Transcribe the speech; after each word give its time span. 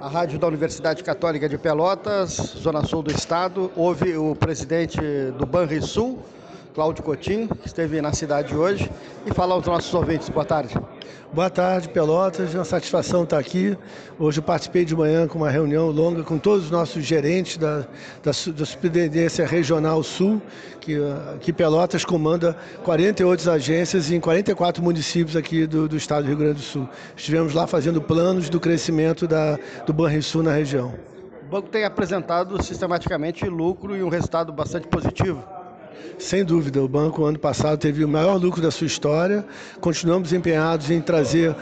A 0.00 0.08
rádio 0.08 0.38
da 0.38 0.46
Universidade 0.46 1.02
Católica 1.02 1.48
de 1.48 1.58
Pelotas, 1.58 2.32
Zona 2.32 2.84
Sul 2.84 3.02
do 3.02 3.10
Estado, 3.10 3.72
houve 3.74 4.16
o 4.16 4.36
presidente 4.36 5.00
do 5.38 5.46
Banrisul, 5.46 6.18
Cláudio 6.76 7.02
Coutinho, 7.02 7.48
que 7.48 7.66
esteve 7.66 8.02
na 8.02 8.12
cidade 8.12 8.54
hoje, 8.54 8.90
e 9.24 9.32
fala 9.32 9.54
aos 9.54 9.64
nossos 9.64 9.94
ouvintes. 9.94 10.28
Boa 10.28 10.44
tarde. 10.44 10.78
Boa 11.32 11.48
tarde, 11.48 11.88
Pelotas. 11.88 12.54
É 12.54 12.58
uma 12.58 12.66
satisfação 12.66 13.24
estar 13.24 13.38
aqui. 13.38 13.74
Hoje 14.18 14.40
eu 14.40 14.42
participei 14.42 14.84
de 14.84 14.94
manhã 14.94 15.26
com 15.26 15.38
uma 15.38 15.48
reunião 15.48 15.90
longa 15.90 16.22
com 16.22 16.36
todos 16.36 16.66
os 16.66 16.70
nossos 16.70 17.02
gerentes 17.02 17.56
da, 17.56 17.78
da, 18.22 18.30
da 18.54 18.66
Superintendência 18.66 19.46
Regional 19.46 20.02
Sul, 20.02 20.42
que, 20.78 20.98
que 21.40 21.50
Pelotas 21.50 22.04
comanda 22.04 22.54
48 22.84 23.50
agências 23.50 24.10
em 24.10 24.20
44 24.20 24.82
municípios 24.82 25.34
aqui 25.34 25.66
do, 25.66 25.88
do 25.88 25.96
estado 25.96 26.24
do 26.24 26.28
Rio 26.28 26.36
Grande 26.36 26.56
do 26.56 26.60
Sul. 26.60 26.86
Estivemos 27.16 27.54
lá 27.54 27.66
fazendo 27.66 28.02
planos 28.02 28.50
do 28.50 28.60
crescimento 28.60 29.26
da, 29.26 29.58
do 29.86 29.94
Banrisul 29.94 30.42
na 30.42 30.52
região. 30.52 30.92
O 31.40 31.48
banco 31.48 31.70
tem 31.70 31.86
apresentado 31.86 32.62
sistematicamente 32.62 33.46
lucro 33.46 33.96
e 33.96 34.02
um 34.02 34.10
resultado 34.10 34.52
bastante 34.52 34.86
positivo. 34.88 35.55
Sem 36.18 36.44
dúvida, 36.44 36.82
o 36.82 36.88
banco 36.88 37.24
ano 37.24 37.38
passado 37.38 37.78
teve 37.78 38.04
o 38.04 38.08
maior 38.08 38.36
lucro 38.36 38.62
da 38.62 38.70
sua 38.70 38.86
história. 38.86 39.44
Continuamos 39.80 40.32
empenhados 40.32 40.90
em 40.90 41.00
trazer 41.00 41.54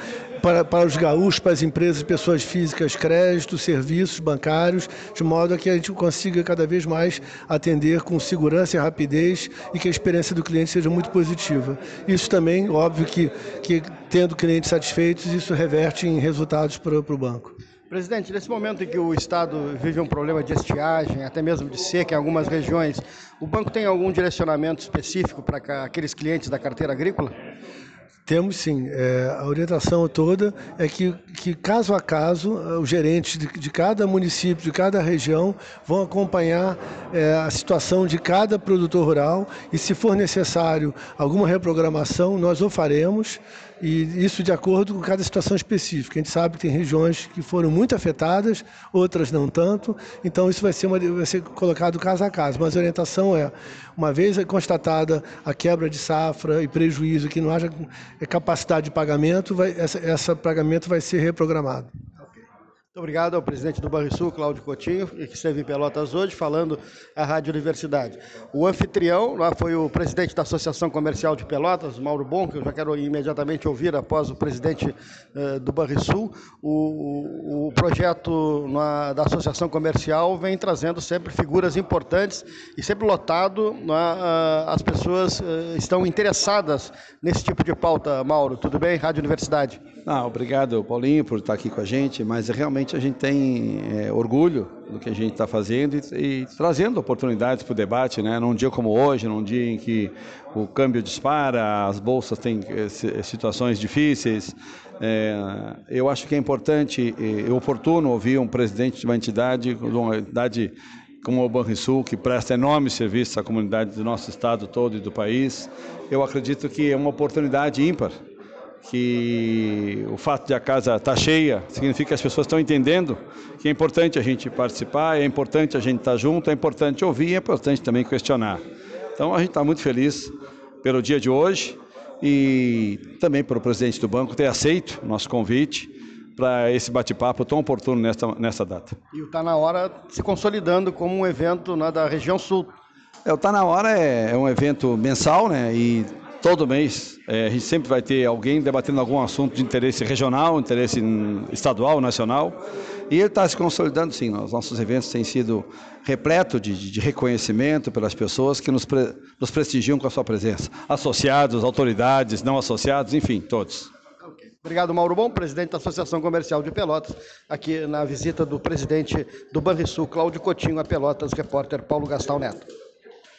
para, 0.44 0.62
para 0.62 0.86
os 0.86 0.94
gaúchos, 0.94 1.38
para 1.38 1.52
as 1.52 1.62
empresas 1.62 2.02
pessoas 2.02 2.42
físicas, 2.42 2.94
créditos, 2.94 3.62
serviços 3.62 4.20
bancários, 4.20 4.88
de 5.14 5.24
modo 5.24 5.54
a 5.54 5.56
que 5.56 5.70
a 5.70 5.74
gente 5.74 5.90
consiga 5.92 6.44
cada 6.44 6.66
vez 6.66 6.84
mais 6.84 7.22
atender 7.48 8.02
com 8.02 8.20
segurança 8.20 8.76
e 8.76 8.80
rapidez 8.80 9.48
e 9.72 9.78
que 9.78 9.88
a 9.88 9.90
experiência 9.90 10.34
do 10.34 10.42
cliente 10.42 10.70
seja 10.70 10.90
muito 10.90 11.08
positiva. 11.08 11.78
Isso 12.06 12.28
também, 12.28 12.68
óbvio 12.68 13.06
que, 13.06 13.30
que 13.62 13.82
tendo 14.10 14.36
clientes 14.36 14.68
satisfeitos, 14.68 15.24
isso 15.32 15.54
reverte 15.54 16.06
em 16.06 16.18
resultados 16.18 16.76
para, 16.76 17.02
para 17.02 17.14
o 17.14 17.18
banco. 17.18 17.56
Presidente, 17.94 18.32
nesse 18.32 18.50
momento 18.50 18.82
em 18.82 18.88
que 18.88 18.98
o 18.98 19.14
Estado 19.14 19.78
vive 19.80 20.00
um 20.00 20.06
problema 20.06 20.42
de 20.42 20.52
estiagem, 20.52 21.22
até 21.22 21.40
mesmo 21.40 21.70
de 21.70 21.78
seca 21.80 22.12
em 22.12 22.18
algumas 22.18 22.48
regiões, 22.48 23.00
o 23.40 23.46
banco 23.46 23.70
tem 23.70 23.86
algum 23.86 24.10
direcionamento 24.10 24.82
específico 24.82 25.40
para 25.40 25.84
aqueles 25.84 26.12
clientes 26.12 26.48
da 26.48 26.58
carteira 26.58 26.92
agrícola? 26.92 27.32
Temos 28.26 28.56
sim. 28.56 28.88
É, 28.88 29.36
a 29.38 29.44
orientação 29.44 30.08
toda 30.08 30.54
é 30.78 30.88
que, 30.88 31.12
que, 31.34 31.54
caso 31.54 31.94
a 31.94 32.00
caso, 32.00 32.54
os 32.80 32.88
gerentes 32.88 33.36
de, 33.36 33.46
de 33.46 33.70
cada 33.70 34.06
município, 34.06 34.64
de 34.64 34.72
cada 34.72 35.02
região, 35.02 35.54
vão 35.84 36.02
acompanhar 36.02 36.78
é, 37.12 37.34
a 37.34 37.50
situação 37.50 38.06
de 38.06 38.18
cada 38.18 38.58
produtor 38.58 39.04
rural 39.04 39.46
e, 39.70 39.76
se 39.76 39.94
for 39.94 40.16
necessário 40.16 40.94
alguma 41.18 41.46
reprogramação, 41.46 42.38
nós 42.38 42.62
o 42.62 42.70
faremos 42.70 43.38
e 43.82 44.24
isso 44.24 44.42
de 44.42 44.52
acordo 44.52 44.94
com 44.94 45.00
cada 45.00 45.22
situação 45.22 45.54
específica. 45.54 46.18
A 46.18 46.22
gente 46.22 46.30
sabe 46.30 46.56
que 46.56 46.62
tem 46.62 46.70
regiões 46.70 47.28
que 47.34 47.42
foram 47.42 47.70
muito 47.70 47.94
afetadas, 47.94 48.64
outras 48.92 49.30
não 49.30 49.46
tanto, 49.46 49.94
então 50.24 50.48
isso 50.48 50.62
vai 50.62 50.72
ser, 50.72 50.86
uma, 50.86 50.98
vai 50.98 51.26
ser 51.26 51.42
colocado 51.42 51.98
caso 51.98 52.24
a 52.24 52.30
caso. 52.30 52.58
Mas 52.58 52.74
a 52.76 52.78
orientação 52.78 53.36
é, 53.36 53.52
uma 53.94 54.10
vez 54.10 54.42
constatada 54.44 55.22
a 55.44 55.52
quebra 55.52 55.90
de 55.90 55.98
safra 55.98 56.62
e 56.62 56.68
prejuízo, 56.68 57.28
que 57.28 57.42
não 57.42 57.50
haja 57.50 57.70
capacidade 58.28 58.84
de 58.86 58.90
pagamento, 58.90 59.54
vai, 59.54 59.74
essa, 59.78 59.98
essa 59.98 60.36
pagamento 60.36 60.88
vai 60.88 61.00
ser 61.00 61.20
reprogramado. 61.20 61.88
Muito 62.94 63.02
obrigado 63.02 63.34
ao 63.34 63.42
presidente 63.42 63.80
do 63.80 63.88
Banrisul, 63.88 64.30
Cláudio 64.30 64.62
Coutinho, 64.62 65.08
que 65.08 65.34
esteve 65.34 65.60
em 65.60 65.64
Pelotas 65.64 66.14
hoje, 66.14 66.32
falando 66.32 66.78
à 67.16 67.24
Rádio 67.24 67.52
Universidade. 67.52 68.16
O 68.52 68.68
anfitrião 68.68 69.34
lá 69.34 69.52
foi 69.52 69.74
o 69.74 69.90
presidente 69.90 70.32
da 70.32 70.42
Associação 70.42 70.88
Comercial 70.88 71.34
de 71.34 71.44
Pelotas, 71.44 71.98
Mauro 71.98 72.24
Bom, 72.24 72.46
que 72.46 72.56
eu 72.56 72.62
já 72.62 72.72
quero 72.72 72.96
imediatamente 72.96 73.66
ouvir 73.66 73.96
após 73.96 74.30
o 74.30 74.36
presidente 74.36 74.94
uh, 75.34 75.58
do 75.58 75.72
Banrisul. 75.72 76.32
O, 76.62 77.66
o, 77.66 77.72
projeto 77.72 78.68
na, 78.68 79.12
da 79.12 79.24
Associação 79.24 79.68
Comercial 79.68 80.38
vem 80.38 80.56
trazendo 80.56 81.00
sempre 81.00 81.32
figuras 81.32 81.76
importantes 81.76 82.44
e 82.78 82.82
sempre 82.84 83.04
lotado. 83.04 83.72
Uh, 83.72 84.68
as 84.68 84.82
pessoas 84.82 85.40
uh, 85.40 85.44
estão 85.76 86.06
interessadas 86.06 86.92
nesse 87.20 87.42
tipo 87.42 87.64
de 87.64 87.74
pauta, 87.74 88.22
Mauro. 88.22 88.56
Tudo 88.56 88.78
bem? 88.78 88.96
Rádio 88.96 89.18
Universidade. 89.18 89.82
Ah, 90.06 90.26
obrigado, 90.26 90.84
Paulinho, 90.84 91.24
por 91.24 91.38
estar 91.38 91.54
aqui 91.54 91.70
com 91.70 91.80
a 91.80 91.84
gente, 91.84 92.22
mas 92.22 92.50
realmente 92.50 92.83
a 92.92 92.98
gente 92.98 93.14
tem 93.14 93.80
é, 93.92 94.12
orgulho 94.12 94.68
do 94.90 94.98
que 94.98 95.08
a 95.08 95.14
gente 95.14 95.32
está 95.32 95.46
fazendo 95.46 95.96
e, 95.96 96.42
e, 96.42 96.46
trazendo 96.56 96.98
oportunidades 96.98 97.62
para 97.62 97.72
o 97.72 97.74
debate, 97.74 98.20
né? 98.20 98.38
num 98.40 98.54
dia 98.54 98.68
como 98.70 98.90
hoje, 98.90 99.28
num 99.28 99.42
dia 99.42 99.70
em 99.70 99.78
que 99.78 100.10
o 100.54 100.66
câmbio 100.66 101.00
dispara, 101.00 101.86
as 101.86 102.00
bolsas 102.00 102.38
têm 102.38 102.60
é, 102.68 103.22
situações 103.22 103.78
difíceis. 103.78 104.54
É, 105.00 105.36
eu 105.88 106.08
acho 106.08 106.26
que 106.26 106.34
é 106.34 106.38
importante 106.38 107.14
e 107.16 107.50
oportuno 107.50 108.10
ouvir 108.10 108.38
um 108.38 108.46
presidente 108.46 109.00
de 109.00 109.06
uma 109.06 109.16
entidade, 109.16 109.74
de 109.74 109.84
uma 109.84 110.18
entidade 110.18 110.72
como 111.24 111.44
o 111.44 111.48
Banrisul, 111.48 112.04
que 112.04 112.16
presta 112.16 112.54
enorme 112.54 112.90
serviço 112.90 113.40
à 113.40 113.42
comunidade 113.42 113.96
do 113.96 114.04
nosso 114.04 114.28
estado 114.28 114.66
todo 114.66 114.96
e 114.96 115.00
do 115.00 115.10
país. 115.10 115.70
Eu 116.10 116.22
acredito 116.22 116.68
que 116.68 116.92
é 116.92 116.96
uma 116.96 117.10
oportunidade 117.10 117.82
ímpar 117.82 118.12
que 118.90 120.06
o 120.10 120.16
fato 120.16 120.46
de 120.46 120.54
a 120.54 120.60
casa 120.60 120.96
estar 120.96 121.14
tá 121.14 121.16
cheia 121.16 121.62
significa 121.68 122.08
que 122.08 122.14
as 122.14 122.22
pessoas 122.22 122.46
estão 122.46 122.60
entendendo 122.60 123.16
que 123.58 123.68
é 123.68 123.70
importante 123.70 124.18
a 124.18 124.22
gente 124.22 124.50
participar, 124.50 125.18
é 125.18 125.24
importante 125.24 125.76
a 125.76 125.80
gente 125.80 126.00
estar 126.00 126.12
tá 126.12 126.16
junto, 126.16 126.50
é 126.50 126.52
importante 126.52 127.04
ouvir, 127.04 127.34
é 127.34 127.38
importante 127.38 127.80
também 127.80 128.04
questionar. 128.04 128.60
Então 129.14 129.34
a 129.34 129.38
gente 129.38 129.48
está 129.48 129.64
muito 129.64 129.80
feliz 129.80 130.30
pelo 130.82 131.00
dia 131.00 131.18
de 131.18 131.30
hoje 131.30 131.78
e 132.22 133.16
também 133.20 133.42
pelo 133.42 133.60
presidente 133.60 134.00
do 134.00 134.08
banco 134.08 134.34
ter 134.34 134.46
aceito 134.46 135.00
o 135.02 135.06
nosso 135.06 135.28
convite 135.28 135.90
para 136.36 136.70
esse 136.70 136.90
bate-papo 136.90 137.44
tão 137.44 137.58
oportuno 137.58 138.00
nessa, 138.02 138.26
nessa 138.38 138.64
data. 138.64 138.96
E 139.12 139.22
o 139.22 139.26
Está 139.26 139.42
Na 139.42 139.56
Hora 139.56 139.90
se 140.08 140.22
consolidando 140.22 140.92
como 140.92 141.16
um 141.16 141.26
evento 141.26 141.76
né, 141.76 141.90
da 141.90 142.08
região 142.08 142.38
sul. 142.38 142.66
É, 143.24 143.32
o 143.32 143.36
Está 143.36 143.52
Na 143.52 143.64
Hora 143.64 143.98
é, 143.98 144.32
é 144.32 144.36
um 144.36 144.48
evento 144.48 144.96
mensal, 144.96 145.48
né? 145.48 145.72
E 145.74 146.04
todo 146.44 146.66
mês 146.66 147.18
é, 147.26 147.46
a 147.46 147.48
gente 147.48 147.64
sempre 147.64 147.88
vai 147.88 148.02
ter 148.02 148.26
alguém 148.26 148.60
debatendo 148.60 149.00
algum 149.00 149.18
assunto 149.18 149.56
de 149.56 149.62
interesse 149.62 150.04
regional, 150.04 150.60
interesse 150.60 151.02
estadual, 151.50 152.02
nacional. 152.02 152.52
E 153.10 153.16
ele 153.16 153.28
está 153.28 153.48
se 153.48 153.56
consolidando, 153.56 154.12
sim. 154.12 154.30
Os 154.30 154.52
nossos 154.52 154.78
eventos 154.78 155.08
têm 155.08 155.24
sido 155.24 155.64
repleto 156.02 156.60
de, 156.60 156.90
de 156.90 157.00
reconhecimento 157.00 157.90
pelas 157.90 158.14
pessoas 158.14 158.60
que 158.60 158.70
nos, 158.70 158.84
pre, 158.84 159.14
nos 159.40 159.50
prestigiam 159.50 159.98
com 159.98 160.06
a 160.06 160.10
sua 160.10 160.22
presença. 160.22 160.70
Associados, 160.86 161.64
autoridades, 161.64 162.42
não 162.42 162.58
associados, 162.58 163.14
enfim, 163.14 163.40
todos. 163.40 163.90
Obrigado, 164.62 164.92
Mauro 164.92 165.14
Bom, 165.14 165.30
presidente 165.30 165.70
da 165.70 165.78
Associação 165.78 166.20
Comercial 166.20 166.62
de 166.62 166.70
Pelotas, 166.70 167.16
aqui 167.48 167.86
na 167.86 168.04
visita 168.04 168.44
do 168.44 168.60
presidente 168.60 169.26
do 169.50 169.62
Banrisul, 169.62 170.06
Cláudio 170.06 170.42
Coutinho, 170.42 170.78
a 170.78 170.84
Pelotas, 170.84 171.32
repórter 171.32 171.82
Paulo 171.82 172.06
Gastal 172.06 172.38
Neto. 172.38 172.83